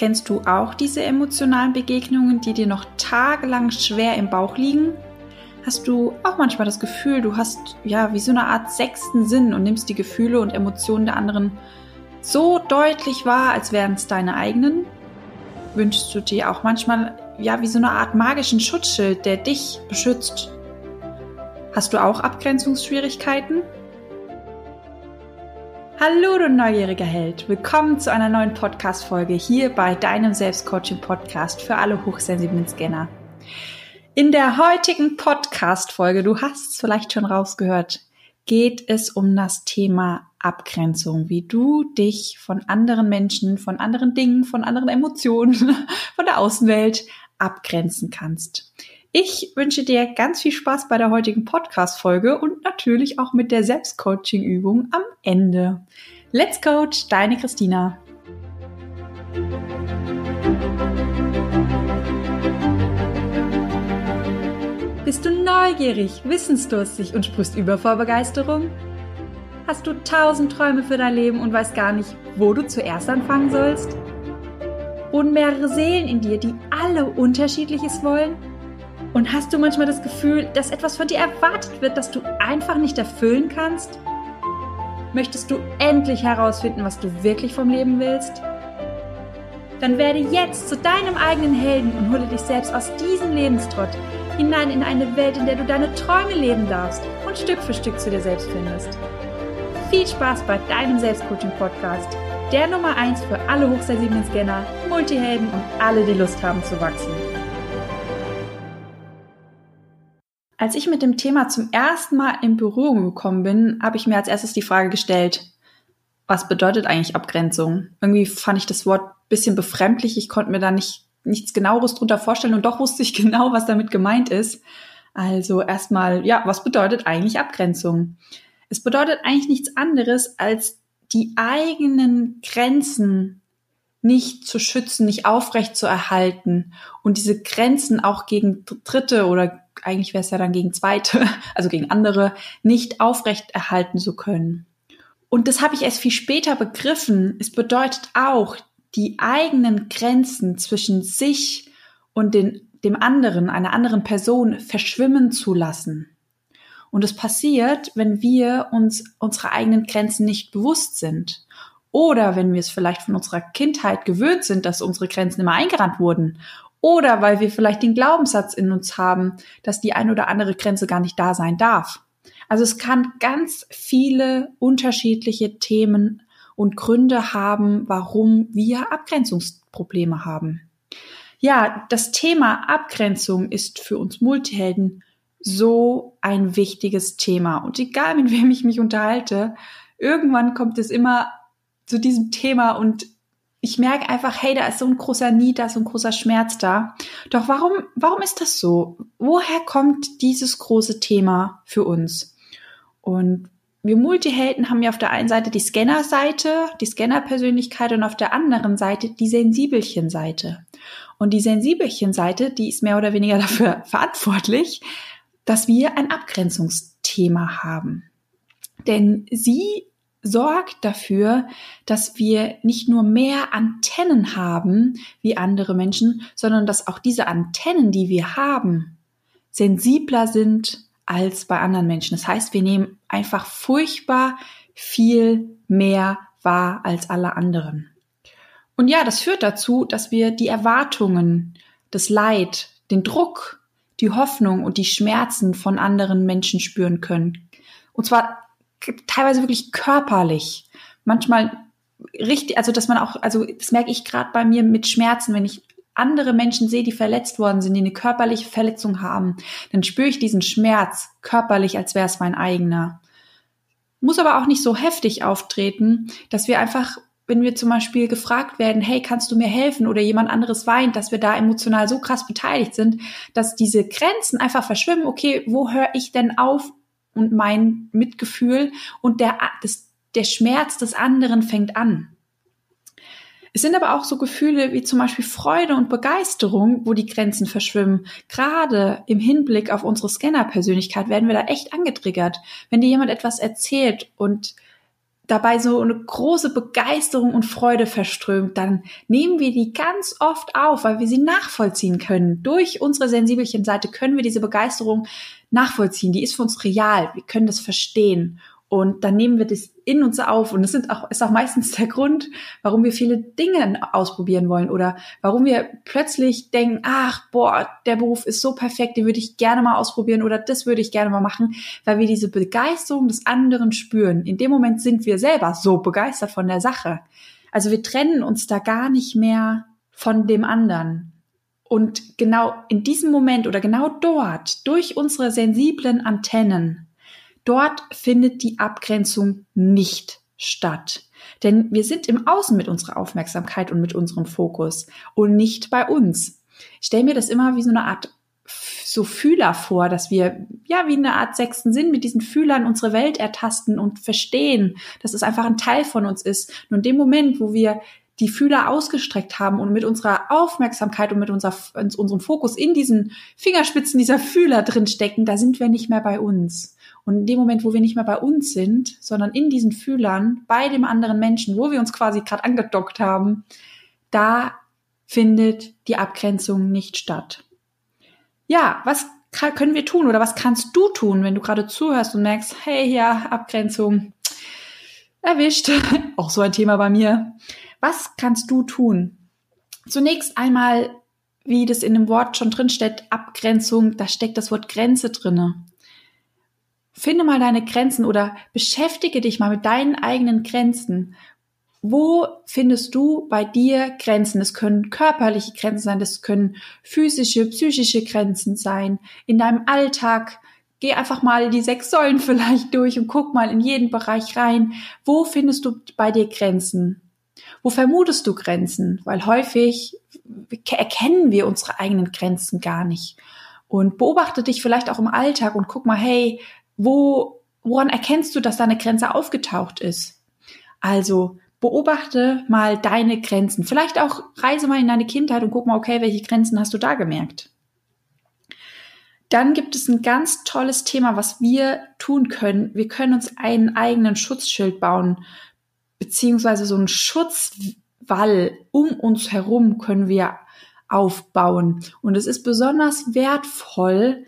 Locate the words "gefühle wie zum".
284.16-285.00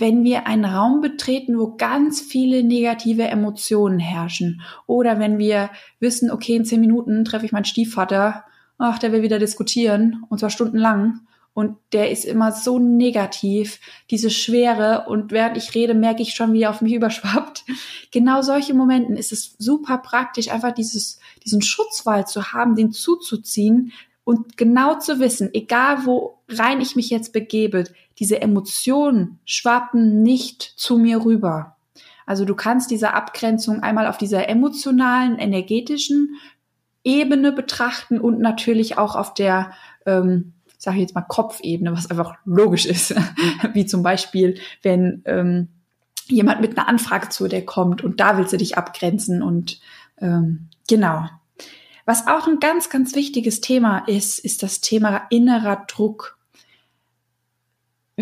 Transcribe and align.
wenn 0.00 0.24
wir 0.24 0.46
einen 0.46 0.64
Raum 0.64 1.00
betreten, 1.00 1.58
wo 1.58 1.76
ganz 1.76 2.20
viele 2.20 2.64
negative 2.64 3.24
Emotionen 3.24 3.98
herrschen. 3.98 4.62
Oder 4.86 5.18
wenn 5.18 5.38
wir 5.38 5.70
wissen, 5.98 6.30
okay, 6.30 6.56
in 6.56 6.64
zehn 6.64 6.80
Minuten 6.80 7.24
treffe 7.24 7.46
ich 7.46 7.52
meinen 7.52 7.64
Stiefvater, 7.64 8.44
ach, 8.78 8.98
der 8.98 9.12
will 9.12 9.22
wieder 9.22 9.38
diskutieren, 9.38 10.24
und 10.28 10.38
zwar 10.38 10.50
stundenlang. 10.50 11.20
Und 11.52 11.76
der 11.92 12.10
ist 12.10 12.24
immer 12.24 12.52
so 12.52 12.78
negativ, 12.78 13.80
diese 14.10 14.30
Schwere. 14.30 15.06
Und 15.08 15.32
während 15.32 15.56
ich 15.56 15.74
rede, 15.74 15.94
merke 15.94 16.22
ich 16.22 16.34
schon, 16.34 16.52
wie 16.52 16.62
er 16.62 16.70
auf 16.70 16.80
mich 16.80 16.92
überschwappt. 16.94 17.64
Genau 18.10 18.40
solche 18.42 18.72
Momenten 18.72 19.16
ist 19.16 19.32
es 19.32 19.56
super 19.58 19.98
praktisch, 19.98 20.50
einfach 20.50 20.72
dieses, 20.72 21.18
diesen 21.44 21.60
Schutzwall 21.60 22.26
zu 22.26 22.52
haben, 22.52 22.74
den 22.76 22.92
zuzuziehen, 22.92 23.92
und 24.30 24.56
genau 24.56 24.96
zu 24.98 25.18
wissen, 25.18 25.50
egal 25.54 26.06
wo 26.06 26.38
rein 26.48 26.80
ich 26.80 26.94
mich 26.94 27.10
jetzt 27.10 27.32
begebe, 27.32 27.84
diese 28.20 28.40
Emotionen 28.40 29.40
schwappen 29.44 30.22
nicht 30.22 30.62
zu 30.62 30.98
mir 30.98 31.24
rüber. 31.24 31.76
Also 32.26 32.44
du 32.44 32.54
kannst 32.54 32.92
diese 32.92 33.14
Abgrenzung 33.14 33.82
einmal 33.82 34.06
auf 34.06 34.16
dieser 34.16 34.48
emotionalen, 34.48 35.38
energetischen 35.38 36.36
Ebene 37.02 37.50
betrachten 37.50 38.20
und 38.20 38.38
natürlich 38.40 38.98
auch 38.98 39.16
auf 39.16 39.34
der, 39.34 39.72
ähm, 40.06 40.52
sage 40.78 40.98
ich 40.98 41.02
jetzt 41.02 41.14
mal, 41.14 41.22
Kopfebene, 41.22 41.92
was 41.92 42.10
einfach 42.10 42.34
logisch 42.44 42.86
ist. 42.86 43.14
Wie 43.72 43.86
zum 43.86 44.02
Beispiel, 44.02 44.60
wenn 44.82 45.22
ähm, 45.24 45.68
jemand 46.28 46.60
mit 46.60 46.78
einer 46.78 46.88
Anfrage 46.88 47.30
zu 47.30 47.48
dir 47.48 47.64
kommt 47.64 48.04
und 48.04 48.20
da 48.20 48.38
willst 48.38 48.52
du 48.52 48.58
dich 48.58 48.78
abgrenzen 48.78 49.42
und 49.42 49.80
ähm, 50.18 50.68
genau. 50.88 51.24
Was 52.04 52.26
auch 52.26 52.46
ein 52.46 52.60
ganz, 52.60 52.90
ganz 52.90 53.14
wichtiges 53.14 53.60
Thema 53.60 54.00
ist, 54.06 54.38
ist 54.38 54.62
das 54.62 54.80
Thema 54.80 55.22
innerer 55.30 55.84
Druck. 55.88 56.38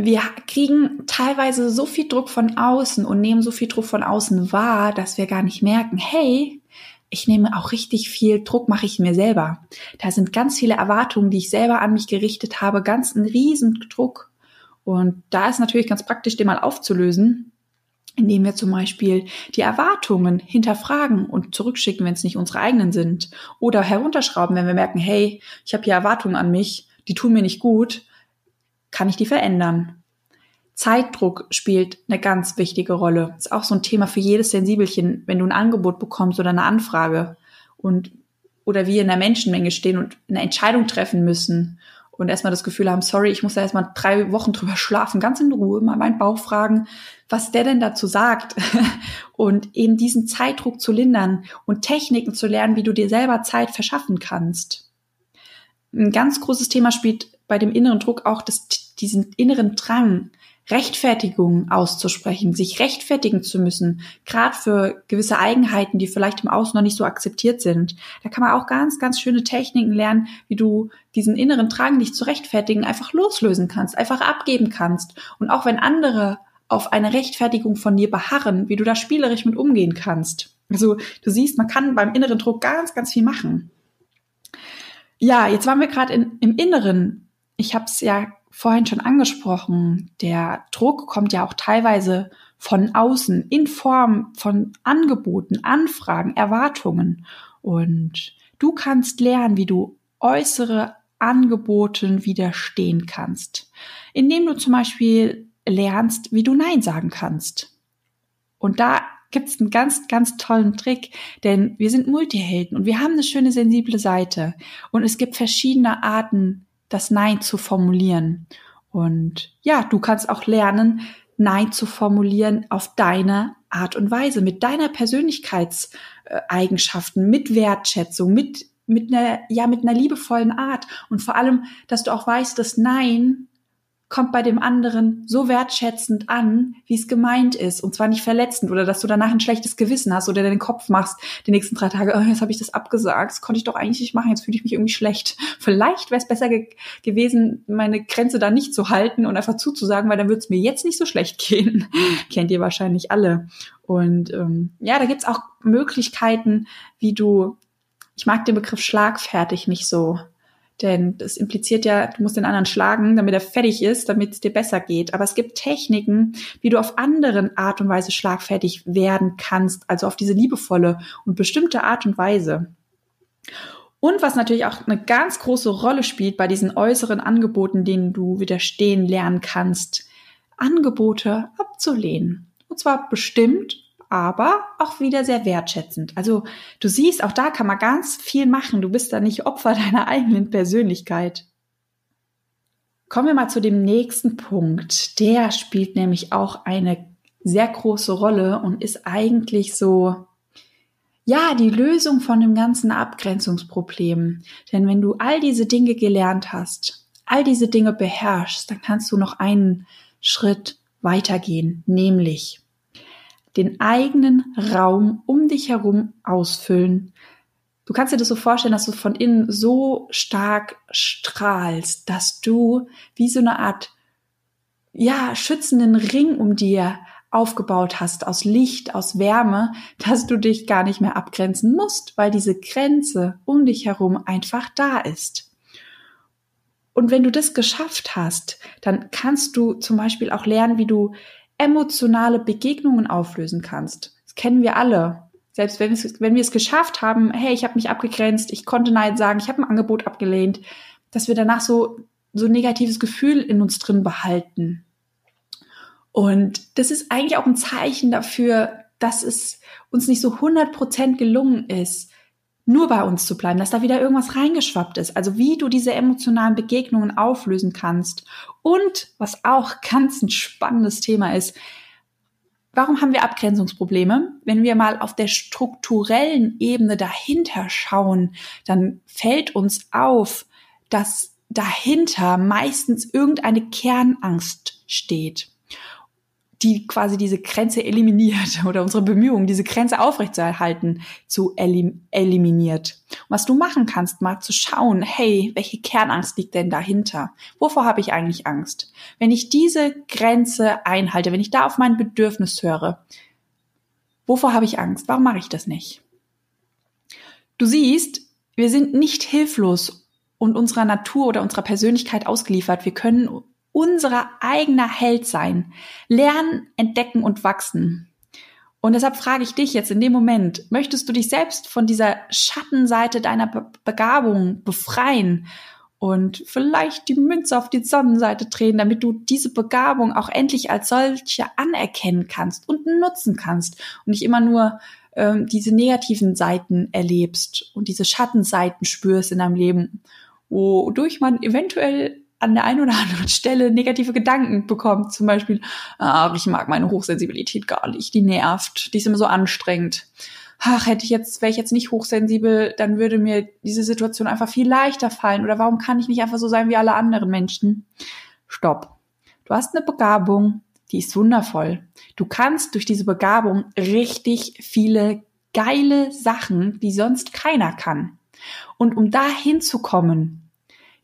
Wir 0.05 0.21
kriegen 0.47 1.05
teilweise 1.07 1.71
so 1.71 1.85
viel 1.85 2.07
Druck 2.07 2.29
von 2.29 2.57
außen 2.57 3.05
und 3.05 3.21
nehmen 3.21 3.43
so 3.43 3.51
viel 3.51 3.67
Druck 3.67 3.85
von 3.85 4.05
außen 4.05 4.53
wahr, 4.53 4.93
dass 4.93 5.19
wir 5.19 5.27
gar 5.27 5.43
nicht 5.43 5.63
merken, 5.63 5.97
hey, 5.97 6.61
ich 7.11 7.27
nehme 7.27 7.57
auch 7.57 7.73
richtig 7.73 8.09
viel 8.09 8.45
Druck, 8.45 8.69
mache 8.69 8.87
ich 8.87 8.99
mir 8.99 9.15
selber. 9.15 9.67
Da 9.99 10.11
sind 10.11 10.33
ganz 10.33 10.59
viele 10.59 10.75
Erwartungen, 10.75 11.31
die 11.31 11.39
ich 11.39 11.51
selber 11.51 11.81
an 11.81 11.95
mich 11.95 12.07
gerichtet 12.07 12.61
habe, 12.61 12.83
ganz 12.83 13.17
ein 13.17 13.25
riesen 13.25 13.87
Druck. 13.91 14.31
Und 14.85 15.23
da 15.31 15.49
ist 15.49 15.59
natürlich 15.59 15.89
ganz 15.89 16.05
praktisch, 16.05 16.37
den 16.37 16.47
mal 16.47 16.59
aufzulösen 16.59 17.53
indem 18.19 18.45
wir 18.45 18.55
zum 18.57 18.73
Beispiel 18.73 19.27
die 19.55 19.61
Erwartungen 19.61 20.41
hinterfragen 20.41 21.27
und 21.27 21.55
zurückschicken, 21.55 22.05
wenn 22.05 22.15
es 22.15 22.25
nicht 22.25 22.37
unsere 22.37 22.59
eigenen 22.59 22.91
sind. 22.91 23.31
Oder 23.61 23.81
herunterschrauben, 23.81 24.57
wenn 24.57 24.67
wir 24.67 24.75
merken, 24.75 24.99
hey, 24.99 25.41
ich 25.65 25.73
habe 25.73 25.85
hier 25.85 25.95
Erwartungen 25.95 26.35
an 26.35 26.51
mich, 26.51 26.89
die 27.07 27.15
tun 27.15 27.33
mir 27.33 27.43
nicht 27.43 27.61
gut, 27.61 28.03
kann 28.91 29.09
ich 29.09 29.17
die 29.17 29.27
verändern. 29.27 30.03
Zeitdruck 30.75 31.47
spielt 31.51 31.99
eine 32.09 32.21
ganz 32.21 32.57
wichtige 32.57 32.93
Rolle. 32.93 33.35
Ist 33.37 33.51
auch 33.51 33.65
so 33.65 33.75
ein 33.75 33.83
Thema 33.83 34.07
für 34.07 34.21
jedes 34.21 34.53
Sensibelchen, 34.53 35.25
wenn 35.27 35.41
du 35.41 35.45
ein 35.45 35.53
Angebot 35.53 35.99
bekommst 35.99 36.39
oder 36.39 36.51
eine 36.51 36.63
Anfrage 36.63 37.37
und 37.77 38.13
oder 38.65 38.87
wir 38.87 39.01
in 39.01 39.09
der 39.09 39.17
Menschenmenge 39.17 39.71
stehen 39.71 39.97
und 39.97 40.19
eine 40.29 40.43
Entscheidung 40.43 40.87
treffen 40.87 41.25
müssen 41.25 41.81
und 42.11 42.29
erstmal 42.29 42.51
das 42.51 42.65
Gefühl 42.65 42.91
haben, 42.91 43.01
sorry, 43.01 43.31
ich 43.31 43.43
muss 43.43 43.55
da 43.55 43.63
erstmal 43.63 43.91
drei 43.95 44.31
Wochen 44.31 44.53
drüber 44.53 44.77
schlafen, 44.77 45.21
ganz 45.21 45.41
in 45.41 45.53
Ruhe, 45.53 45.81
mal 45.81 45.97
meinen 45.97 46.19
Bauch 46.19 46.39
fragen, 46.39 46.87
was 47.29 47.51
der 47.51 47.65
denn 47.65 47.81
dazu 47.81 48.07
sagt 48.07 48.55
und 49.33 49.75
eben 49.75 49.97
diesen 49.97 50.27
Zeitdruck 50.27 50.81
zu 50.81 50.93
lindern 50.93 51.45
und 51.65 51.83
Techniken 51.83 52.35
zu 52.35 52.47
lernen, 52.47 52.77
wie 52.77 52.83
du 52.83 52.93
dir 52.93 53.09
selber 53.09 53.43
Zeit 53.43 53.71
verschaffen 53.71 54.19
kannst. 54.19 54.91
Ein 55.95 56.13
ganz 56.13 56.41
großes 56.41 56.69
Thema 56.69 56.93
spielt 56.93 57.38
bei 57.49 57.59
dem 57.59 57.73
inneren 57.73 57.99
Druck 57.99 58.27
auch 58.27 58.43
das, 58.43 58.69
diesen 59.01 59.33
inneren 59.37 59.75
Drang, 59.75 60.31
Rechtfertigungen 60.71 61.71
auszusprechen, 61.71 62.53
sich 62.53 62.79
rechtfertigen 62.79 63.43
zu 63.43 63.59
müssen, 63.59 64.03
gerade 64.27 64.55
für 64.55 65.03
gewisse 65.09 65.39
Eigenheiten, 65.39 65.99
die 65.99 66.07
vielleicht 66.07 66.45
im 66.45 66.51
Außen 66.51 66.77
noch 66.77 66.83
nicht 66.83 66.97
so 66.97 67.05
akzeptiert 67.05 67.63
sind. 67.63 67.97
Da 68.23 68.29
kann 68.29 68.45
man 68.45 68.53
auch 68.53 68.67
ganz, 68.67 68.99
ganz 68.99 69.19
schöne 69.19 69.45
Techniken 69.45 69.93
lernen, 69.93 70.29
wie 70.47 70.57
du 70.57 70.91
diesen 71.15 71.37
inneren 71.37 71.71
Drang, 71.71 71.99
dich 71.99 72.13
zu 72.13 72.25
rechtfertigen, 72.25 72.85
einfach 72.85 73.15
loslösen 73.15 73.67
kannst, 73.69 73.97
einfach 73.97 74.21
abgeben 74.21 74.69
kannst. 74.69 75.19
Und 75.39 75.49
auch 75.49 75.65
wenn 75.65 75.79
andere 75.79 76.39
auf 76.69 76.93
eine 76.93 77.15
Rechtfertigung 77.15 77.77
von 77.77 77.97
dir 77.97 78.11
beharren, 78.11 78.69
wie 78.69 78.77
du 78.77 78.85
da 78.85 78.95
spielerisch 78.95 79.47
mit 79.47 79.57
umgehen 79.57 79.95
kannst. 79.95 80.55
Also 80.71 80.99
du 81.23 81.31
siehst, 81.31 81.57
man 81.57 81.67
kann 81.67 81.95
beim 81.95 82.13
inneren 82.13 82.39
Druck 82.39 82.61
ganz, 82.61 82.95
ganz 82.95 83.13
viel 83.13 83.23
machen. 83.23 83.71
Ja, 85.19 85.49
jetzt 85.49 85.67
waren 85.67 85.81
wir 85.81 85.87
gerade 85.87 86.13
im 86.13 86.57
Inneren. 86.57 87.28
Ich 87.61 87.75
habe 87.75 87.87
es 87.87 88.01
ja 88.01 88.29
vorhin 88.51 88.87
schon 88.87 89.01
angesprochen. 89.01 90.13
Der 90.23 90.65
Druck 90.71 91.09
kommt 91.09 91.33
ja 91.33 91.45
auch 91.45 91.55
teilweise 91.55 92.31
von 92.57 92.95
außen 92.95 93.49
in 93.51 93.67
Form 93.67 94.33
von 94.37 94.73
Angeboten, 94.85 95.65
Anfragen, 95.65 96.37
Erwartungen. 96.37 97.27
Und 97.61 98.37
du 98.61 98.73
kannst 98.73 99.21
lernen, 99.21 99.57
wie 99.57 99.67
du 99.67 99.99
äußere 100.21 100.95
Angeboten 101.19 102.25
widerstehen 102.25 103.07
kannst, 103.07 103.71
indem 104.13 104.47
du 104.47 104.55
zum 104.55 104.73
Beispiel 104.73 105.51
lernst, 105.67 106.33
wie 106.33 106.45
du 106.45 106.55
Nein 106.55 106.81
sagen 106.81 107.11
kannst. 107.11 107.77
Und 108.59 108.79
da 108.79 109.01
gibt 109.33 109.49
es 109.49 109.61
einen 109.61 109.71
ganz, 109.71 110.07
ganz 110.07 110.37
tollen 110.37 110.77
Trick, 110.77 111.13
denn 111.43 111.75
wir 111.79 111.91
sind 111.91 112.07
Multihelden 112.07 112.79
und 112.79 112.87
wir 112.87 113.01
haben 113.01 113.15
eine 113.15 113.25
schöne 113.25 113.51
sensible 113.51 113.99
Seite 113.99 114.55
und 114.93 115.03
es 115.03 115.19
gibt 115.19 115.37
verschiedene 115.37 116.05
Arten, 116.05 116.68
das 116.89 117.11
Nein 117.11 117.41
zu 117.41 117.59
formulieren. 117.59 118.47
Und 118.91 119.57
ja, 119.63 119.83
du 119.85 119.99
kannst 119.99 120.29
auch 120.29 120.47
lernen, 120.47 121.01
Nein 121.37 121.73
zu 121.73 121.87
formulieren 121.87 122.67
auf 122.69 122.95
deine 122.97 123.57
Art 123.71 123.97
und 123.97 124.11
Weise, 124.11 124.41
mit 124.41 124.63
deiner 124.63 124.89
Persönlichkeitseigenschaften, 124.89 127.29
mit 127.31 127.55
Wertschätzung, 127.55 128.33
mit, 128.33 128.65
mit 128.87 129.13
einer, 129.13 129.41
ja, 129.49 129.67
mit 129.67 129.87
einer 129.87 129.99
liebevollen 129.99 130.53
Art. 130.53 130.87
Und 131.11 131.19
vor 131.21 131.37
allem, 131.37 131.65
dass 131.87 132.03
du 132.03 132.13
auch 132.13 132.27
weißt, 132.27 132.59
dass 132.59 132.77
Nein 132.77 133.49
kommt 134.09 134.33
bei 134.33 134.41
dem 134.43 134.59
anderen 134.59 135.25
so 135.27 135.49
wertschätzend 135.49 136.31
an, 136.31 136.77
wie 136.87 136.95
es 136.95 137.09
gemeint 137.09 137.55
ist. 137.55 137.83
Und 137.83 137.95
zwar 137.95 138.09
nicht 138.09 138.23
verletzend 138.23 138.71
oder 138.71 138.87
dass 138.87 139.01
du 139.01 139.07
danach 139.07 139.31
ein 139.31 139.41
schlechtes 139.41 139.77
Gewissen 139.77 140.15
hast 140.15 140.31
oder 140.31 140.43
den 140.43 140.59
Kopf 140.59 140.89
machst 140.89 141.21
die 141.47 141.51
nächsten 141.51 141.75
drei 141.75 141.91
Tage, 141.91 142.15
oh, 142.17 142.21
jetzt 142.21 142.41
habe 142.41 142.51
ich 142.51 142.59
das 142.59 142.73
abgesagt, 142.73 143.33
das 143.33 143.41
konnte 143.43 143.59
ich 143.59 143.65
doch 143.65 143.75
eigentlich 143.75 144.01
nicht 144.01 144.15
machen, 144.15 144.31
jetzt 144.31 144.45
fühle 144.45 144.57
ich 144.57 144.65
mich 144.65 144.73
irgendwie 144.73 144.93
schlecht. 144.93 145.37
Vielleicht 145.59 146.11
wäre 146.11 146.21
es 146.21 146.29
besser 146.29 146.49
ge 146.49 146.69
gewesen, 147.03 147.65
meine 147.67 148.03
Grenze 148.03 148.39
da 148.39 148.51
nicht 148.51 148.75
zu 148.75 148.89
halten 148.89 149.27
und 149.27 149.37
einfach 149.37 149.57
zuzusagen, 149.57 150.09
weil 150.09 150.17
dann 150.17 150.29
würde 150.29 150.39
es 150.39 150.49
mir 150.49 150.59
jetzt 150.59 150.85
nicht 150.87 150.97
so 150.97 151.05
schlecht 151.05 151.39
gehen. 151.47 151.87
Kennt 152.33 152.51
ihr 152.51 152.61
wahrscheinlich 152.61 153.11
alle. 153.11 153.49
Und 153.83 154.33
ähm, 154.33 154.71
ja, 154.81 154.99
da 154.99 155.05
gibt's 155.05 155.27
auch 155.27 155.41
Möglichkeiten, 155.63 156.67
wie 156.99 157.13
du, 157.13 157.59
ich 158.17 158.27
mag 158.27 158.47
den 158.47 158.55
Begriff 158.55 158.81
schlagfertig 158.81 159.69
nicht 159.69 159.87
so 159.87 160.19
denn 160.83 161.19
das 161.19 161.37
impliziert 161.37 161.85
ja, 161.85 162.07
du 162.07 162.23
musst 162.23 162.37
den 162.37 162.45
anderen 162.45 162.67
schlagen, 162.67 163.17
damit 163.17 163.35
er 163.35 163.41
fertig 163.41 163.83
ist, 163.83 164.09
damit 164.09 164.33
es 164.33 164.41
dir 164.41 164.53
besser 164.53 164.81
geht. 164.81 165.13
Aber 165.15 165.25
es 165.25 165.35
gibt 165.35 165.57
Techniken, 165.57 166.35
wie 166.61 166.71
du 166.71 166.79
auf 166.79 166.99
anderen 166.99 167.57
Art 167.57 167.81
und 167.81 167.89
Weise 167.89 168.13
schlagfertig 168.13 168.85
werden 168.87 169.35
kannst, 169.37 169.85
also 169.89 170.07
auf 170.07 170.17
diese 170.17 170.35
liebevolle 170.35 170.99
und 171.25 171.35
bestimmte 171.35 171.83
Art 171.83 172.07
und 172.07 172.17
Weise. 172.17 172.73
Und 174.01 174.23
was 174.23 174.37
natürlich 174.37 174.67
auch 174.67 174.87
eine 174.87 175.03
ganz 175.03 175.41
große 175.41 175.71
Rolle 175.71 176.05
spielt 176.05 176.37
bei 176.37 176.47
diesen 176.47 176.77
äußeren 176.77 177.19
Angeboten, 177.21 177.85
denen 177.85 178.13
du 178.13 178.39
widerstehen 178.39 179.07
lernen 179.07 179.41
kannst, 179.41 180.05
Angebote 180.57 181.49
abzulehnen. 181.59 182.53
Und 182.69 182.79
zwar 182.79 183.09
bestimmt 183.09 183.88
aber 184.09 184.61
auch 184.79 185.01
wieder 185.01 185.25
sehr 185.25 185.45
wertschätzend. 185.45 186.17
Also 186.17 186.45
du 186.81 186.89
siehst, 186.89 187.23
auch 187.23 187.33
da 187.33 187.51
kann 187.51 187.67
man 187.67 187.79
ganz 187.79 188.17
viel 188.17 188.47
machen. 188.47 188.81
Du 188.81 188.89
bist 188.89 189.13
da 189.13 189.21
nicht 189.21 189.47
Opfer 189.47 189.75
deiner 189.75 190.09
eigenen 190.09 190.51
Persönlichkeit. 190.51 191.47
Kommen 193.09 193.29
wir 193.29 193.35
mal 193.35 193.49
zu 193.49 193.61
dem 193.61 193.85
nächsten 193.85 194.37
Punkt. 194.37 195.19
Der 195.21 195.51
spielt 195.51 195.97
nämlich 195.97 196.33
auch 196.33 196.67
eine 196.67 197.07
sehr 197.43 197.69
große 197.69 198.13
Rolle 198.13 198.61
und 198.61 198.83
ist 198.83 199.07
eigentlich 199.07 199.75
so, 199.77 200.27
ja, 201.25 201.55
die 201.55 201.71
Lösung 201.71 202.21
von 202.21 202.41
dem 202.41 202.55
ganzen 202.55 202.91
Abgrenzungsproblem. 202.91 204.43
Denn 204.73 204.87
wenn 204.87 205.01
du 205.01 205.15
all 205.19 205.41
diese 205.41 205.67
Dinge 205.67 205.95
gelernt 205.95 206.53
hast, 206.53 207.07
all 207.25 207.45
diese 207.45 207.69
Dinge 207.69 207.93
beherrschst, 207.93 208.71
dann 208.71 208.83
kannst 208.83 209.13
du 209.13 209.17
noch 209.17 209.39
einen 209.39 209.87
Schritt 210.21 210.79
weitergehen, 211.01 211.85
nämlich 211.87 212.61
den 213.59 213.81
eigenen 213.81 214.55
Raum 214.57 215.23
um 215.27 215.49
dich 215.49 215.69
herum 215.69 216.15
ausfüllen. 216.23 217.13
Du 217.85 217.93
kannst 217.93 218.13
dir 218.13 218.17
das 218.17 218.29
so 218.29 218.37
vorstellen, 218.37 218.73
dass 218.73 218.87
du 218.87 218.93
von 218.93 219.15
innen 219.15 219.51
so 219.51 220.07
stark 220.11 220.77
strahlst, 220.91 222.09
dass 222.09 222.41
du 222.41 222.87
wie 223.17 223.29
so 223.29 223.41
eine 223.41 223.59
Art, 223.59 223.91
ja, 224.93 225.35
schützenden 225.35 225.97
Ring 225.97 226.37
um 226.37 226.55
dir 226.55 226.99
aufgebaut 227.31 228.01
hast 228.01 228.27
aus 228.27 228.45
Licht, 228.45 228.95
aus 228.95 229.19
Wärme, 229.19 229.73
dass 229.99 230.27
du 230.27 230.37
dich 230.37 230.67
gar 230.69 230.85
nicht 230.85 231.01
mehr 231.01 231.17
abgrenzen 231.17 231.75
musst, 231.75 232.17
weil 232.17 232.31
diese 232.31 232.55
Grenze 232.55 233.41
um 233.45 233.67
dich 233.67 233.87
herum 233.87 234.23
einfach 234.25 234.71
da 234.77 234.99
ist. 234.99 235.51
Und 236.95 237.11
wenn 237.11 237.23
du 237.25 237.31
das 237.31 237.55
geschafft 237.55 238.17
hast, 238.17 238.61
dann 238.81 239.11
kannst 239.11 239.57
du 239.57 239.75
zum 239.75 239.97
Beispiel 239.97 240.31
auch 240.31 240.47
lernen, 240.47 240.79
wie 240.79 240.87
du 240.87 241.15
emotionale 241.59 242.39
Begegnungen 242.39 243.07
auflösen 243.07 243.63
kannst. 243.63 244.17
Das 244.25 244.35
kennen 244.35 244.63
wir 244.63 244.77
alle. 244.77 245.25
Selbst 245.53 245.81
wenn, 245.81 245.93
wenn 246.21 246.35
wir 246.35 246.41
es 246.41 246.53
geschafft 246.53 247.03
haben, 247.03 247.33
hey, 247.33 247.53
ich 247.53 247.65
habe 247.65 247.75
mich 247.75 247.91
abgegrenzt, 247.91 248.53
ich 248.53 248.65
konnte 248.65 248.93
Nein 248.93 249.17
sagen, 249.17 249.41
ich 249.41 249.49
habe 249.49 249.63
ein 249.63 249.69
Angebot 249.69 250.07
abgelehnt, 250.07 250.61
dass 251.11 251.27
wir 251.27 251.35
danach 251.35 251.61
so 251.61 251.99
so 252.33 252.47
ein 252.47 252.53
negatives 252.53 253.01
Gefühl 253.01 253.41
in 253.41 253.61
uns 253.63 253.79
drin 253.79 254.03
behalten. 254.03 254.85
Und 256.13 256.79
das 256.79 256.91
ist 256.91 257.11
eigentlich 257.11 257.37
auch 257.37 257.47
ein 257.47 257.57
Zeichen 257.57 258.11
dafür, 258.11 258.85
dass 258.99 259.23
es 259.23 259.61
uns 259.91 260.09
nicht 260.09 260.21
so 260.21 260.35
100% 260.35 261.17
gelungen 261.17 261.69
ist, 261.69 262.11
nur 262.69 262.87
bei 262.87 263.03
uns 263.03 263.25
zu 263.25 263.39
bleiben, 263.39 263.59
dass 263.59 263.71
da 263.71 263.81
wieder 263.81 263.99
irgendwas 263.99 264.37
reingeschwappt 264.37 264.99
ist. 264.99 265.17
Also 265.17 265.39
wie 265.39 265.57
du 265.57 265.71
diese 265.71 265.95
emotionalen 265.95 266.55
Begegnungen 266.55 267.17
auflösen 267.17 267.73
kannst. 267.73 268.27
Und 268.63 269.09
was 269.17 269.43
auch 269.45 269.81
ganz 269.91 270.23
ein 270.23 270.29
spannendes 270.29 271.01
Thema 271.01 271.35
ist, 271.35 271.57
warum 272.75 273.01
haben 273.01 273.15
wir 273.15 273.25
Abgrenzungsprobleme? 273.25 274.33
Wenn 274.45 274.63
wir 274.63 274.75
mal 274.75 275.01
auf 275.01 275.17
der 275.17 275.29
strukturellen 275.29 276.57
Ebene 276.61 276.99
dahinter 276.99 277.71
schauen, 277.71 278.35
dann 278.67 279.01
fällt 279.07 279.57
uns 279.57 279.89
auf, 279.91 280.45
dass 280.91 281.35
dahinter 281.49 282.37
meistens 282.37 283.07
irgendeine 283.13 283.71
Kernangst 283.71 284.83
steht 284.87 285.49
die 286.63 286.87
quasi 286.87 287.17
diese 287.17 287.39
Grenze 287.39 287.85
eliminiert 287.85 288.65
oder 288.67 288.83
unsere 288.83 289.03
Bemühungen, 289.03 289.47
diese 289.47 289.65
Grenze 289.65 290.01
aufrechtzuerhalten, 290.01 291.03
zu 291.27 291.55
elim 291.57 292.03
eliminiert. 292.11 292.99
Und 293.11 293.31
was 293.31 293.45
du 293.45 293.55
machen 293.55 293.87
kannst, 293.87 294.23
mal 294.23 294.41
zu 294.41 294.53
schauen, 294.53 295.03
hey, 295.03 295.53
welche 295.55 295.81
Kernangst 295.81 296.37
liegt 296.37 296.55
denn 296.55 296.71
dahinter? 296.71 297.31
Wovor 297.59 297.85
habe 297.85 298.01
ich 298.01 298.13
eigentlich 298.13 298.47
Angst? 298.47 298.93
Wenn 299.19 299.31
ich 299.31 299.49
diese 299.49 299.95
Grenze 300.09 300.85
einhalte, 300.87 301.33
wenn 301.33 301.41
ich 301.41 301.51
da 301.51 301.65
auf 301.67 301.79
mein 301.79 301.97
Bedürfnis 301.97 302.63
höre, 302.63 303.05
wovor 304.27 304.53
habe 304.53 304.65
ich 304.65 304.79
Angst? 304.79 305.09
Warum 305.09 305.23
mache 305.23 305.39
ich 305.39 305.49
das 305.49 305.67
nicht? 305.67 306.03
Du 307.57 307.67
siehst, 307.67 308.23
wir 308.57 308.71
sind 308.71 308.95
nicht 308.95 309.23
hilflos 309.23 310.09
und 310.39 310.57
unserer 310.57 310.85
Natur 310.85 311.27
oder 311.27 311.43
unserer 311.43 311.63
Persönlichkeit 311.63 312.27
ausgeliefert. 312.27 312.85
Wir 312.85 312.93
können 312.93 313.29
unser 313.73 314.31
eigener 314.41 314.89
Held 314.89 315.27
sein. 315.27 315.73
Lernen, 316.09 316.69
entdecken 316.77 317.23
und 317.23 317.45
wachsen. 317.45 318.09
Und 318.81 318.93
deshalb 318.93 319.17
frage 319.17 319.43
ich 319.43 319.55
dich 319.55 319.75
jetzt 319.75 319.91
in 319.91 320.01
dem 320.01 320.13
Moment, 320.13 320.71
möchtest 320.71 321.09
du 321.09 321.13
dich 321.13 321.29
selbst 321.29 321.69
von 321.69 321.87
dieser 321.87 322.17
Schattenseite 322.31 323.21
deiner 323.21 323.47
Be 323.47 323.67
Begabung 323.85 324.63
befreien 324.63 325.47
und 325.99 326.45
vielleicht 326.47 327.09
die 327.09 327.17
Münze 327.17 327.59
auf 327.59 327.71
die 327.71 327.83
Sonnenseite 327.83 328.47
drehen, 328.47 328.79
damit 328.79 329.03
du 329.03 329.13
diese 329.13 329.53
Begabung 329.53 330.13
auch 330.13 330.29
endlich 330.29 330.71
als 330.71 330.89
solche 330.89 331.47
anerkennen 331.57 332.29
kannst 332.29 332.69
und 332.69 332.87
nutzen 332.87 333.35
kannst 333.35 333.81
und 334.07 334.13
nicht 334.13 334.23
immer 334.23 334.41
nur 334.41 334.79
ähm, 335.17 335.47
diese 335.47 335.75
negativen 335.75 336.37
Seiten 336.37 336.89
erlebst 336.93 337.73
und 337.75 337.89
diese 337.89 338.05
Schattenseiten 338.05 338.85
spürst 338.85 339.33
in 339.33 339.39
deinem 339.39 339.57
Leben, 339.57 340.03
wodurch 340.49 341.21
man 341.21 341.43
eventuell 341.43 342.23
an 342.39 342.55
der 342.55 342.65
einen 342.65 342.81
oder 342.81 342.95
anderen 342.95 343.29
Stelle 343.29 343.71
negative 343.71 344.13
Gedanken 344.13 344.67
bekommt. 344.67 345.13
Zum 345.13 345.27
Beispiel, 345.27 345.61
ach, 345.99 346.35
ich 346.35 346.47
mag 346.47 346.69
meine 346.69 346.91
Hochsensibilität 346.91 347.67
gar 347.67 347.89
nicht, 347.89 348.15
die 348.15 348.23
nervt, 348.23 348.93
die 348.93 348.99
ist 348.99 349.07
immer 349.07 349.19
so 349.19 349.27
anstrengend. 349.27 350.07
Ach, 350.61 350.87
hätte 350.87 351.05
ich 351.05 351.11
jetzt, 351.11 351.41
wäre 351.41 351.51
ich 351.51 351.57
jetzt 351.57 351.73
nicht 351.73 351.93
hochsensibel, 351.93 352.75
dann 352.77 352.99
würde 352.99 353.19
mir 353.19 353.49
diese 353.63 353.85
Situation 353.85 354.27
einfach 354.27 354.49
viel 354.49 354.69
leichter 354.69 355.09
fallen. 355.09 355.45
Oder 355.45 355.59
warum 355.59 355.79
kann 355.79 356.01
ich 356.01 356.09
nicht 356.09 356.21
einfach 356.21 356.39
so 356.39 356.49
sein 356.49 356.69
wie 356.69 356.77
alle 356.77 356.95
anderen 356.95 357.31
Menschen? 357.31 357.87
Stopp. 358.49 358.97
Du 359.45 359.55
hast 359.55 359.77
eine 359.77 359.85
Begabung, 359.85 360.63
die 360.91 360.99
ist 360.99 361.15
wundervoll. 361.15 361.87
Du 362.17 362.27
kannst 362.27 362.75
durch 362.75 362.85
diese 362.85 363.05
Begabung 363.05 363.67
richtig 363.79 364.55
viele 364.61 365.23
geile 365.55 366.11
Sachen, 366.13 366.81
die 366.81 366.93
sonst 366.93 367.33
keiner 367.33 367.73
kann. 367.73 368.19
Und 368.79 368.97
um 368.97 369.11
da 369.11 369.29
hinzukommen, 369.29 370.48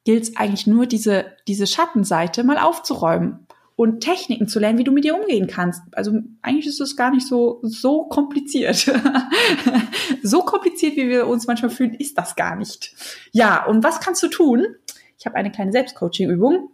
gilt 0.04 0.24
es 0.24 0.36
eigentlich 0.36 0.66
nur, 0.66 0.86
diese, 0.86 1.26
diese 1.48 1.66
Schattenseite 1.66 2.44
mal 2.44 2.58
aufzuräumen 2.58 3.46
und 3.76 4.00
Techniken 4.00 4.46
zu 4.46 4.60
lernen, 4.60 4.78
wie 4.78 4.84
du 4.84 4.92
mit 4.92 5.04
dir 5.04 5.16
umgehen 5.16 5.48
kannst. 5.48 5.82
Also 5.92 6.12
eigentlich 6.42 6.66
ist 6.66 6.80
es 6.80 6.96
gar 6.96 7.10
nicht 7.10 7.26
so, 7.26 7.58
so 7.62 8.04
kompliziert. 8.04 8.76
so 10.22 10.42
kompliziert, 10.42 10.96
wie 10.96 11.08
wir 11.08 11.26
uns 11.26 11.46
manchmal 11.46 11.70
fühlen, 11.70 11.94
ist 11.94 12.16
das 12.16 12.36
gar 12.36 12.54
nicht. 12.54 12.94
Ja, 13.32 13.64
und 13.66 13.82
was 13.82 14.00
kannst 14.00 14.22
du 14.22 14.28
tun? 14.28 14.66
Ich 15.18 15.26
habe 15.26 15.36
eine 15.36 15.50
kleine 15.50 15.72
Selbstcoaching-Übung. 15.72 16.70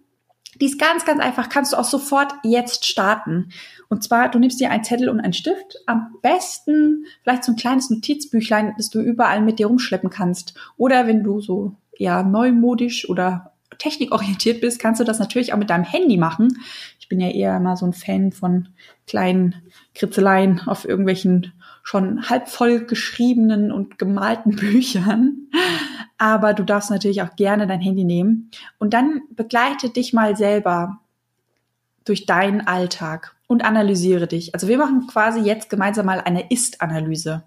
Die 0.60 0.66
ist 0.66 0.78
ganz, 0.78 1.04
ganz 1.06 1.20
einfach, 1.22 1.48
kannst 1.48 1.72
du 1.72 1.78
auch 1.78 1.84
sofort 1.84 2.32
jetzt 2.42 2.84
starten. 2.84 3.50
Und 3.88 4.02
zwar, 4.02 4.28
du 4.28 4.38
nimmst 4.38 4.60
dir 4.60 4.70
einen 4.70 4.84
Zettel 4.84 5.08
und 5.08 5.20
einen 5.20 5.32
Stift. 5.32 5.78
Am 5.86 6.16
besten 6.20 7.06
vielleicht 7.22 7.44
so 7.44 7.52
ein 7.52 7.56
kleines 7.56 7.88
Notizbüchlein, 7.88 8.74
das 8.76 8.90
du 8.90 9.00
überall 9.00 9.40
mit 9.40 9.58
dir 9.58 9.68
rumschleppen 9.68 10.10
kannst. 10.10 10.54
Oder 10.76 11.06
wenn 11.06 11.22
du 11.22 11.40
so 11.40 11.76
eher 12.00 12.22
neumodisch 12.22 13.08
oder 13.08 13.52
technikorientiert 13.78 14.60
bist, 14.60 14.80
kannst 14.80 15.00
du 15.00 15.04
das 15.04 15.18
natürlich 15.18 15.52
auch 15.52 15.58
mit 15.58 15.70
deinem 15.70 15.84
Handy 15.84 16.16
machen. 16.16 16.58
Ich 16.98 17.08
bin 17.08 17.20
ja 17.20 17.28
eher 17.28 17.56
immer 17.56 17.76
so 17.76 17.86
ein 17.86 17.92
Fan 17.92 18.32
von 18.32 18.68
kleinen 19.06 19.56
Kritzeleien 19.94 20.60
auf 20.66 20.86
irgendwelchen 20.86 21.52
schon 21.82 22.28
halb 22.28 22.48
voll 22.48 22.84
geschriebenen 22.84 23.72
und 23.72 23.98
gemalten 23.98 24.56
Büchern. 24.56 25.48
Aber 26.18 26.52
du 26.52 26.62
darfst 26.62 26.90
natürlich 26.90 27.22
auch 27.22 27.34
gerne 27.36 27.66
dein 27.66 27.80
Handy 27.80 28.04
nehmen 28.04 28.50
und 28.78 28.92
dann 28.92 29.22
begleite 29.30 29.88
dich 29.88 30.12
mal 30.12 30.36
selber 30.36 31.00
durch 32.04 32.26
deinen 32.26 32.66
Alltag 32.66 33.34
und 33.46 33.64
analysiere 33.64 34.26
dich. 34.26 34.54
Also 34.54 34.68
wir 34.68 34.78
machen 34.78 35.06
quasi 35.06 35.40
jetzt 35.40 35.70
gemeinsam 35.70 36.06
mal 36.06 36.20
eine 36.20 36.50
Ist-Analyse. 36.50 37.42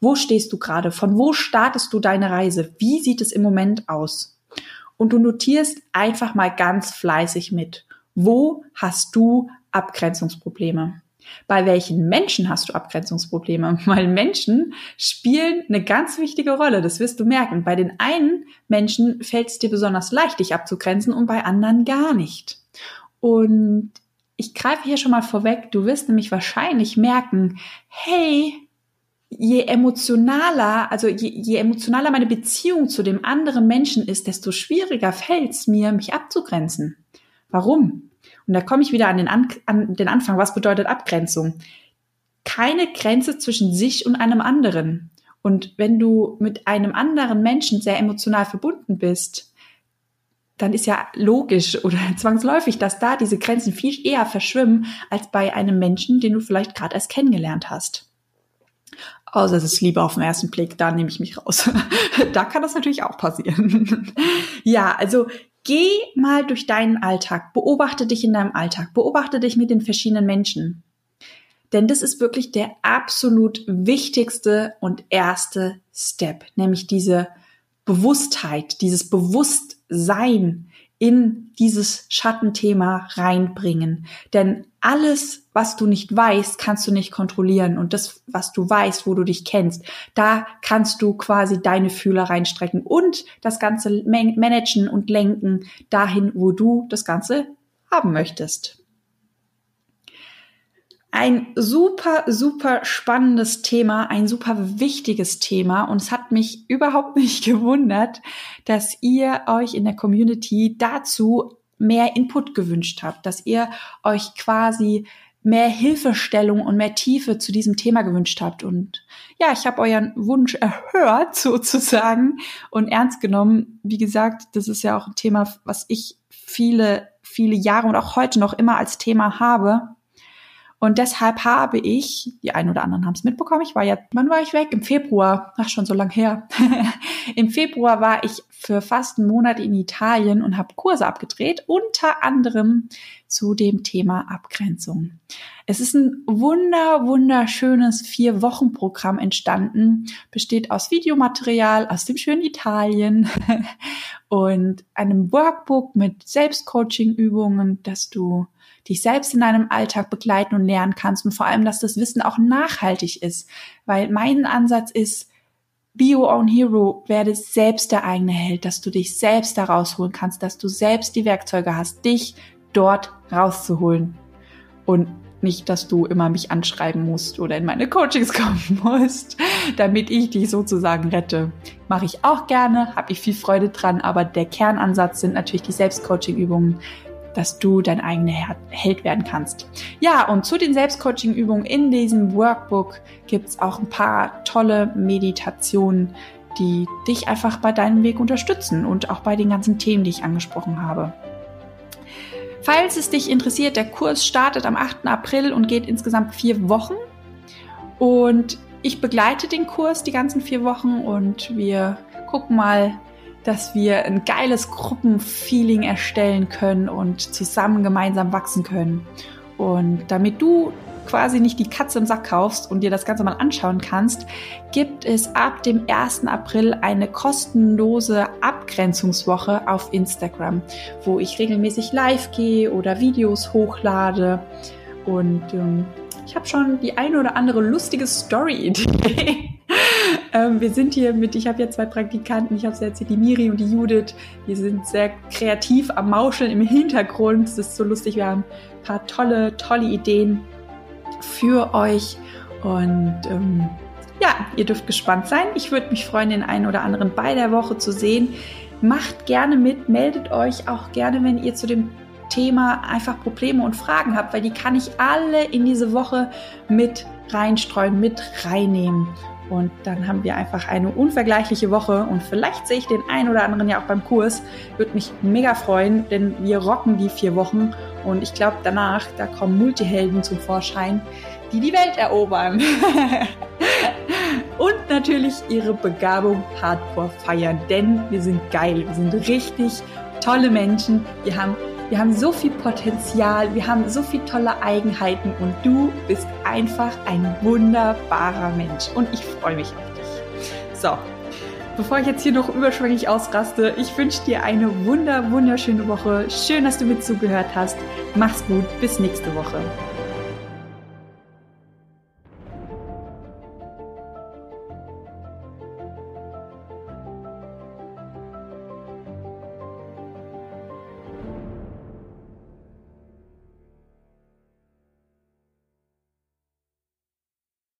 Wo 0.00 0.14
stehst 0.14 0.52
du 0.52 0.58
gerade? 0.58 0.92
Von 0.92 1.16
wo 1.18 1.32
startest 1.32 1.92
du 1.92 2.00
deine 2.00 2.30
Reise? 2.30 2.74
Wie 2.78 3.00
sieht 3.00 3.20
es 3.20 3.32
im 3.32 3.42
Moment 3.42 3.88
aus? 3.88 4.38
Und 4.96 5.12
du 5.12 5.18
notierst 5.18 5.82
einfach 5.92 6.34
mal 6.34 6.48
ganz 6.48 6.92
fleißig 6.92 7.52
mit. 7.52 7.86
Wo 8.14 8.64
hast 8.74 9.14
du 9.14 9.48
Abgrenzungsprobleme? 9.72 11.02
Bei 11.46 11.66
welchen 11.66 12.08
Menschen 12.08 12.48
hast 12.48 12.68
du 12.68 12.74
Abgrenzungsprobleme? 12.74 13.78
Weil 13.86 14.08
Menschen 14.08 14.74
spielen 14.96 15.64
eine 15.68 15.84
ganz 15.84 16.18
wichtige 16.18 16.52
Rolle, 16.52 16.82
das 16.82 16.98
wirst 16.98 17.20
du 17.20 17.24
merken. 17.24 17.64
Bei 17.64 17.76
den 17.76 17.98
einen 17.98 18.46
Menschen 18.68 19.22
fällt 19.22 19.48
es 19.48 19.58
dir 19.58 19.70
besonders 19.70 20.12
leicht, 20.12 20.40
dich 20.40 20.54
abzugrenzen 20.54 21.12
und 21.12 21.26
bei 21.26 21.44
anderen 21.44 21.84
gar 21.84 22.14
nicht. 22.14 22.58
Und 23.20 23.92
ich 24.36 24.54
greife 24.54 24.84
hier 24.84 24.96
schon 24.96 25.10
mal 25.10 25.22
vorweg, 25.22 25.70
du 25.70 25.84
wirst 25.84 26.08
nämlich 26.08 26.32
wahrscheinlich 26.32 26.96
merken, 26.96 27.58
hey, 27.88 28.54
je 29.40 29.64
emotionaler, 29.64 30.92
also 30.92 31.08
je, 31.08 31.28
je 31.28 31.56
emotionaler 31.56 32.10
meine 32.10 32.26
Beziehung 32.26 32.88
zu 32.88 33.02
dem 33.02 33.24
anderen 33.24 33.66
Menschen 33.66 34.06
ist, 34.06 34.26
desto 34.26 34.52
schwieriger 34.52 35.12
fällt 35.12 35.52
es 35.52 35.66
mir, 35.66 35.92
mich 35.92 36.12
abzugrenzen. 36.12 36.96
Warum? 37.48 38.10
Und 38.46 38.54
da 38.54 38.60
komme 38.60 38.82
ich 38.82 38.92
wieder 38.92 39.08
an 39.08 39.16
den, 39.16 39.28
an, 39.28 39.48
an 39.64 39.94
den 39.94 40.08
Anfang. 40.08 40.36
Was 40.36 40.54
bedeutet 40.54 40.86
Abgrenzung? 40.86 41.54
Keine 42.44 42.92
Grenze 42.92 43.38
zwischen 43.38 43.72
sich 43.72 44.04
und 44.04 44.16
einem 44.16 44.42
anderen. 44.42 45.10
Und 45.40 45.72
wenn 45.78 45.98
du 45.98 46.36
mit 46.38 46.66
einem 46.66 46.94
anderen 46.94 47.42
Menschen 47.42 47.80
sehr 47.80 47.98
emotional 47.98 48.44
verbunden 48.44 48.98
bist, 48.98 49.54
dann 50.58 50.74
ist 50.74 50.84
ja 50.84 51.08
logisch 51.14 51.82
oder 51.82 51.98
zwangsläufig, 52.18 52.76
dass 52.76 52.98
da 52.98 53.16
diese 53.16 53.38
Grenzen 53.38 53.72
viel 53.72 54.06
eher 54.06 54.26
verschwimmen 54.26 54.84
als 55.08 55.30
bei 55.30 55.54
einem 55.54 55.78
Menschen, 55.78 56.20
den 56.20 56.34
du 56.34 56.40
vielleicht 56.40 56.74
gerade 56.74 56.94
erst 56.94 57.08
kennengelernt 57.08 57.70
hast. 57.70 58.10
Außer 59.32 59.56
es 59.56 59.64
ist 59.64 59.80
Liebe 59.80 60.02
auf 60.02 60.14
den 60.14 60.22
ersten 60.22 60.50
Blick, 60.50 60.76
da 60.78 60.90
nehme 60.90 61.08
ich 61.08 61.20
mich 61.20 61.38
raus. 61.38 61.70
da 62.32 62.44
kann 62.44 62.62
das 62.62 62.74
natürlich 62.74 63.02
auch 63.02 63.16
passieren. 63.16 64.12
ja, 64.64 64.94
also 64.96 65.26
geh 65.64 65.88
mal 66.14 66.46
durch 66.46 66.66
deinen 66.66 67.02
Alltag, 67.02 67.52
beobachte 67.52 68.06
dich 68.06 68.24
in 68.24 68.32
deinem 68.32 68.52
Alltag, 68.52 68.92
beobachte 68.94 69.40
dich 69.40 69.56
mit 69.56 69.70
den 69.70 69.80
verschiedenen 69.80 70.26
Menschen. 70.26 70.82
Denn 71.72 71.86
das 71.86 72.02
ist 72.02 72.20
wirklich 72.20 72.50
der 72.50 72.72
absolut 72.82 73.62
wichtigste 73.66 74.74
und 74.80 75.04
erste 75.08 75.80
Step, 75.94 76.44
nämlich 76.56 76.86
diese 76.86 77.28
Bewusstheit, 77.84 78.80
dieses 78.80 79.08
Bewusstsein 79.08 80.70
in 80.98 81.52
dieses 81.58 82.06
Schattenthema 82.08 83.08
reinbringen. 83.12 84.06
Denn 84.32 84.66
alles, 84.80 85.39
was 85.60 85.76
du 85.76 85.86
nicht 85.86 86.16
weißt, 86.16 86.56
kannst 86.56 86.86
du 86.86 86.90
nicht 86.90 87.12
kontrollieren. 87.12 87.76
Und 87.76 87.92
das, 87.92 88.22
was 88.26 88.50
du 88.54 88.70
weißt, 88.70 89.06
wo 89.06 89.12
du 89.12 89.24
dich 89.24 89.44
kennst, 89.44 89.84
da 90.14 90.46
kannst 90.62 91.02
du 91.02 91.12
quasi 91.12 91.60
deine 91.60 91.90
Fühler 91.90 92.22
reinstrecken 92.24 92.80
und 92.80 93.26
das 93.42 93.60
Ganze 93.60 94.02
managen 94.06 94.88
und 94.88 95.10
lenken 95.10 95.66
dahin, 95.90 96.32
wo 96.34 96.52
du 96.52 96.86
das 96.88 97.04
Ganze 97.04 97.48
haben 97.90 98.12
möchtest. 98.12 98.82
Ein 101.10 101.48
super, 101.56 102.24
super 102.26 102.82
spannendes 102.86 103.60
Thema, 103.60 104.06
ein 104.06 104.28
super 104.28 104.56
wichtiges 104.80 105.40
Thema 105.40 105.84
und 105.84 106.00
es 106.00 106.10
hat 106.10 106.32
mich 106.32 106.64
überhaupt 106.68 107.16
nicht 107.16 107.44
gewundert, 107.44 108.22
dass 108.64 108.96
ihr 109.02 109.42
euch 109.46 109.74
in 109.74 109.84
der 109.84 109.94
Community 109.94 110.76
dazu 110.78 111.58
mehr 111.76 112.16
Input 112.16 112.54
gewünscht 112.54 113.02
habt, 113.02 113.26
dass 113.26 113.44
ihr 113.44 113.68
euch 114.02 114.34
quasi 114.36 115.06
mehr 115.42 115.68
Hilfestellung 115.68 116.60
und 116.60 116.76
mehr 116.76 116.94
Tiefe 116.94 117.38
zu 117.38 117.52
diesem 117.52 117.76
Thema 117.76 118.02
gewünscht 118.02 118.40
habt. 118.40 118.62
Und 118.62 119.04
ja, 119.38 119.52
ich 119.52 119.66
habe 119.66 119.80
euren 119.80 120.12
Wunsch 120.16 120.54
erhört 120.54 121.34
sozusagen 121.36 122.38
und 122.70 122.88
ernst 122.88 123.20
genommen. 123.20 123.80
Wie 123.82 123.98
gesagt, 123.98 124.44
das 124.54 124.68
ist 124.68 124.82
ja 124.82 124.96
auch 124.96 125.06
ein 125.06 125.14
Thema, 125.14 125.52
was 125.64 125.86
ich 125.88 126.16
viele, 126.28 127.08
viele 127.22 127.54
Jahre 127.54 127.86
und 127.86 127.96
auch 127.96 128.16
heute 128.16 128.38
noch 128.38 128.52
immer 128.52 128.76
als 128.76 128.98
Thema 128.98 129.40
habe. 129.40 129.88
Und 130.80 130.96
deshalb 130.96 131.44
habe 131.44 131.78
ich, 131.78 132.32
die 132.42 132.54
einen 132.54 132.70
oder 132.70 132.82
anderen 132.82 133.04
haben 133.04 133.12
es 133.12 133.22
mitbekommen, 133.22 133.60
ich 133.60 133.74
war 133.74 133.84
ja, 133.84 133.98
wann 134.14 134.30
war 134.30 134.40
ich 134.40 134.54
weg? 134.54 134.68
Im 134.70 134.82
Februar, 134.82 135.52
ach 135.58 135.68
schon 135.68 135.84
so 135.84 135.92
lang 135.92 136.08
her. 136.08 136.48
Im 137.36 137.50
Februar 137.50 138.00
war 138.00 138.24
ich 138.24 138.42
für 138.48 138.80
fast 138.80 139.18
einen 139.18 139.28
Monat 139.28 139.60
in 139.60 139.74
Italien 139.74 140.42
und 140.42 140.56
habe 140.56 140.74
Kurse 140.76 141.06
abgedreht, 141.06 141.64
unter 141.66 142.24
anderem 142.24 142.88
zu 143.26 143.54
dem 143.54 143.82
Thema 143.82 144.30
Abgrenzung. 144.30 145.12
Es 145.66 145.80
ist 145.80 145.94
ein 145.94 146.24
wunder, 146.26 147.06
wunderschönes 147.06 148.00
Vier-Wochen-Programm 148.00 149.18
entstanden, 149.18 150.06
besteht 150.30 150.70
aus 150.70 150.90
Videomaterial 150.90 151.88
aus 151.88 152.06
dem 152.06 152.16
schönen 152.16 152.42
Italien 152.42 153.28
und 154.28 154.82
einem 154.94 155.30
Workbook 155.30 155.94
mit 155.94 156.26
Selbstcoaching-Übungen, 156.26 157.82
dass 157.82 158.08
du 158.08 158.46
dich 158.88 159.02
selbst 159.02 159.34
in 159.34 159.40
deinem 159.40 159.66
Alltag 159.70 160.10
begleiten 160.10 160.54
und 160.54 160.64
lernen 160.64 160.94
kannst 160.94 161.24
und 161.24 161.32
vor 161.32 161.46
allem, 161.46 161.64
dass 161.64 161.80
das 161.80 161.96
Wissen 161.96 162.22
auch 162.22 162.38
nachhaltig 162.38 163.22
ist. 163.22 163.48
Weil 163.86 164.10
mein 164.10 164.46
Ansatz 164.46 164.90
ist, 164.90 165.30
Be 165.92 166.16
your 166.16 166.32
own 166.32 166.46
hero, 166.46 167.02
werde 167.08 167.34
selbst 167.34 167.90
der 167.90 168.04
eigene 168.04 168.32
Held, 168.32 168.64
dass 168.64 168.80
du 168.80 168.90
dich 168.90 169.18
selbst 169.18 169.58
da 169.58 169.64
rausholen 169.64 170.12
kannst, 170.12 170.42
dass 170.42 170.56
du 170.56 170.68
selbst 170.68 171.16
die 171.16 171.24
Werkzeuge 171.24 171.76
hast, 171.76 172.04
dich 172.04 172.36
dort 172.72 173.12
rauszuholen. 173.32 174.16
Und 174.86 175.08
nicht, 175.42 175.68
dass 175.68 175.88
du 175.88 176.06
immer 176.06 176.28
mich 176.28 176.50
anschreiben 176.50 177.04
musst 177.04 177.40
oder 177.40 177.56
in 177.56 177.64
meine 177.64 177.88
Coachings 177.88 178.32
kommen 178.32 178.80
musst, 178.82 179.36
damit 179.76 180.10
ich 180.10 180.30
dich 180.30 180.50
sozusagen 180.50 181.08
rette. 181.08 181.50
Mache 181.88 182.04
ich 182.04 182.24
auch 182.24 182.46
gerne, 182.46 182.94
habe 182.94 183.12
ich 183.12 183.20
viel 183.20 183.34
Freude 183.34 183.70
dran, 183.70 184.00
aber 184.00 184.24
der 184.24 184.44
Kernansatz 184.44 185.20
sind 185.20 185.34
natürlich 185.34 185.62
die 185.62 185.72
Selbstcoaching-Übungen, 185.72 186.78
dass 187.34 187.58
du 187.58 187.80
dein 187.82 188.00
eigener 188.00 188.56
Held 188.68 189.04
werden 189.04 189.24
kannst. 189.24 189.68
Ja, 190.00 190.28
und 190.28 190.44
zu 190.44 190.58
den 190.58 190.74
Selbstcoaching-Übungen 190.74 191.64
in 191.64 191.90
diesem 191.90 192.34
Workbook 192.34 193.00
gibt's 193.26 193.58
auch 193.58 193.78
ein 193.78 193.88
paar 193.88 194.44
tolle 194.44 194.92
Meditationen, 194.94 196.14
die 196.58 196.86
dich 197.06 197.28
einfach 197.28 197.58
bei 197.58 197.72
deinem 197.72 198.02
Weg 198.02 198.18
unterstützen 198.18 198.84
und 198.84 199.10
auch 199.10 199.20
bei 199.20 199.36
den 199.36 199.50
ganzen 199.50 199.78
Themen, 199.78 200.04
die 200.04 200.10
ich 200.10 200.24
angesprochen 200.24 200.82
habe. 200.82 201.12
Falls 202.62 202.96
es 202.96 203.10
dich 203.10 203.30
interessiert, 203.30 203.76
der 203.76 203.86
Kurs 203.86 204.26
startet 204.26 204.66
am 204.66 204.76
8. 204.76 205.06
April 205.06 205.52
und 205.52 205.68
geht 205.68 205.88
insgesamt 205.88 206.34
vier 206.34 206.68
Wochen. 206.68 206.94
Und 207.98 208.58
ich 208.82 209.00
begleite 209.00 209.48
den 209.48 209.66
Kurs 209.66 210.02
die 210.02 210.12
ganzen 210.12 210.40
vier 210.40 210.64
Wochen 210.64 211.00
und 211.00 211.56
wir 211.56 211.98
gucken 212.26 212.56
mal, 212.56 212.98
dass 213.44 213.74
wir 213.74 214.04
ein 214.04 214.24
geiles 214.24 214.70
Gruppenfeeling 214.70 215.82
erstellen 215.82 216.48
können 216.48 216.88
und 216.88 217.20
zusammen 217.20 217.82
gemeinsam 217.82 218.32
wachsen 218.32 218.62
können. 218.62 219.06
Und 219.56 220.04
damit 220.08 220.40
du 220.40 220.72
quasi 221.06 221.40
nicht 221.40 221.58
die 221.58 221.68
Katze 221.68 221.98
im 221.98 222.06
Sack 222.06 222.24
kaufst 222.24 222.70
und 222.70 222.80
dir 222.80 222.90
das 222.90 223.04
Ganze 223.04 223.24
mal 223.24 223.32
anschauen 223.32 223.80
kannst, 223.80 224.26
gibt 224.72 225.04
es 225.04 225.34
ab 225.34 225.62
dem 225.64 225.84
1. 225.88 226.26
April 226.26 226.74
eine 226.80 227.08
kostenlose 227.08 228.28
Abgrenzungswoche 228.40 229.66
auf 229.66 229.92
Instagram, 229.92 230.62
wo 231.04 231.18
ich 231.18 231.38
regelmäßig 231.38 231.92
live 231.92 232.30
gehe 232.30 232.70
oder 232.72 233.00
Videos 233.00 233.52
hochlade. 233.52 234.38
Und 235.04 235.42
ähm, 235.52 235.84
ich 236.26 236.36
habe 236.36 236.46
schon 236.46 236.78
die 236.80 236.96
eine 236.96 237.18
oder 237.18 237.36
andere 237.36 237.60
lustige 237.60 238.06
Story-Idee 238.06 239.50
ähm, 240.32 240.60
wir 240.60 240.70
sind 240.70 240.94
hier 240.94 241.12
mit, 241.12 241.34
ich 241.34 241.46
habe 241.46 241.60
ja 241.60 241.70
zwei 241.70 241.86
Praktikanten, 241.86 242.56
ich 242.56 242.64
habe 242.64 242.74
es 242.74 242.80
erzählt, 242.80 243.10
die 243.10 243.16
Miri 243.16 243.50
und 243.50 243.58
die 243.58 243.70
Judith, 243.70 244.14
die 244.46 244.54
sind 244.54 244.86
sehr 244.86 245.10
kreativ 245.32 245.90
am 245.90 246.10
Mauscheln 246.10 246.50
im 246.50 246.60
Hintergrund. 246.60 247.48
Es 247.48 247.58
ist 247.58 247.76
so 247.76 247.84
lustig, 247.84 248.16
wir 248.16 248.26
haben 248.26 248.44
ein 248.44 248.84
paar 248.84 249.06
tolle, 249.06 249.56
tolle 249.56 249.86
Ideen 249.86 250.40
für 251.20 251.74
euch 251.74 252.16
und 252.62 253.20
ähm, 253.28 253.68
ja, 254.22 254.46
ihr 254.56 254.64
dürft 254.64 254.86
gespannt 254.86 255.26
sein. 255.26 255.46
Ich 255.54 255.72
würde 255.72 255.88
mich 255.90 256.04
freuen, 256.04 256.30
den 256.30 256.42
einen 256.42 256.66
oder 256.66 256.82
anderen 256.82 257.12
bei 257.14 257.34
der 257.34 257.50
Woche 257.50 257.78
zu 257.78 257.90
sehen. 257.90 258.34
Macht 258.82 259.26
gerne 259.26 259.56
mit, 259.56 259.88
meldet 259.88 260.30
euch 260.30 260.68
auch 260.68 260.92
gerne, 260.92 261.22
wenn 261.24 261.38
ihr 261.42 261.54
zu 261.54 261.66
dem 261.66 261.90
Thema 262.28 262.82
einfach 262.88 263.20
Probleme 263.20 263.64
und 263.64 263.74
Fragen 263.74 264.16
habt, 264.16 264.32
weil 264.32 264.42
die 264.42 264.52
kann 264.52 264.76
ich 264.76 264.90
alle 264.98 265.44
in 265.44 265.64
diese 265.64 265.92
Woche 265.92 266.30
mit 266.68 267.04
reinstreuen, 267.30 267.98
mit 267.98 268.22
reinnehmen. 268.44 269.08
Und 269.50 269.70
dann 269.82 270.06
haben 270.06 270.22
wir 270.24 270.36
einfach 270.36 270.68
eine 270.68 270.88
unvergleichliche 270.88 271.70
Woche. 271.70 272.04
Und 272.04 272.22
vielleicht 272.22 272.66
sehe 272.66 272.78
ich 272.78 272.86
den 272.86 273.02
einen 273.10 273.28
oder 273.28 273.42
anderen 273.42 273.68
ja 273.68 273.80
auch 273.80 273.86
beim 273.86 274.04
Kurs. 274.04 274.42
Würde 274.76 274.92
mich 274.94 275.12
mega 275.22 275.54
freuen, 275.54 276.08
denn 276.08 276.34
wir 276.40 276.58
rocken 276.58 276.96
die 276.96 277.08
vier 277.08 277.34
Wochen. 277.34 277.74
Und 278.04 278.22
ich 278.22 278.32
glaube 278.32 278.56
danach, 278.62 279.06
da 279.18 279.26
kommen 279.26 279.58
Multihelden 279.58 280.22
zum 280.22 280.38
Vorschein, 280.38 281.02
die 281.52 281.60
die 281.60 281.72
Welt 281.72 281.96
erobern. 281.96 282.62
und 284.58 284.76
natürlich 284.88 285.34
ihre 285.48 285.74
Begabung 285.74 286.42
hardcore 286.62 287.10
feiern, 287.24 287.60
denn 287.68 288.00
wir 288.10 288.22
sind 288.22 288.40
geil, 288.50 288.86
wir 288.86 288.94
sind 288.94 289.12
richtig 289.28 289.82
tolle 290.22 290.50
Menschen, 290.50 291.04
wir 291.24 291.36
haben 291.36 291.56
wir 291.90 291.98
haben 291.98 292.14
so 292.14 292.30
viel 292.30 292.52
Potenzial, 292.52 293.52
wir 293.52 293.66
haben 293.66 293.88
so 293.88 294.02
viele 294.02 294.24
tolle 294.24 294.62
Eigenheiten 294.62 295.32
und 295.40 295.54
du 295.64 295.92
bist 296.06 296.26
einfach 296.44 296.96
ein 297.04 297.36
wunderbarer 297.42 298.50
Mensch 298.50 298.88
und 298.94 299.08
ich 299.12 299.20
freue 299.20 299.56
mich 299.56 299.68
auf 299.68 299.98
dich. 299.98 300.80
So, 300.80 300.96
bevor 301.76 301.98
ich 301.98 302.06
jetzt 302.06 302.22
hier 302.22 302.32
noch 302.32 302.48
überschwänglich 302.48 303.08
ausraste, 303.08 303.74
ich 303.76 303.96
wünsche 303.98 304.24
dir 304.24 304.44
eine 304.44 304.86
wunder, 304.86 305.32
wunderschöne 305.32 305.86
Woche. 305.88 306.26
Schön, 306.30 306.62
dass 306.62 306.78
du 306.78 306.84
mit 306.84 307.04
zugehört 307.04 307.48
hast. 307.56 307.76
Mach's 308.14 308.44
gut, 308.46 308.64
bis 308.80 309.00
nächste 309.00 309.34
Woche. 309.34 309.60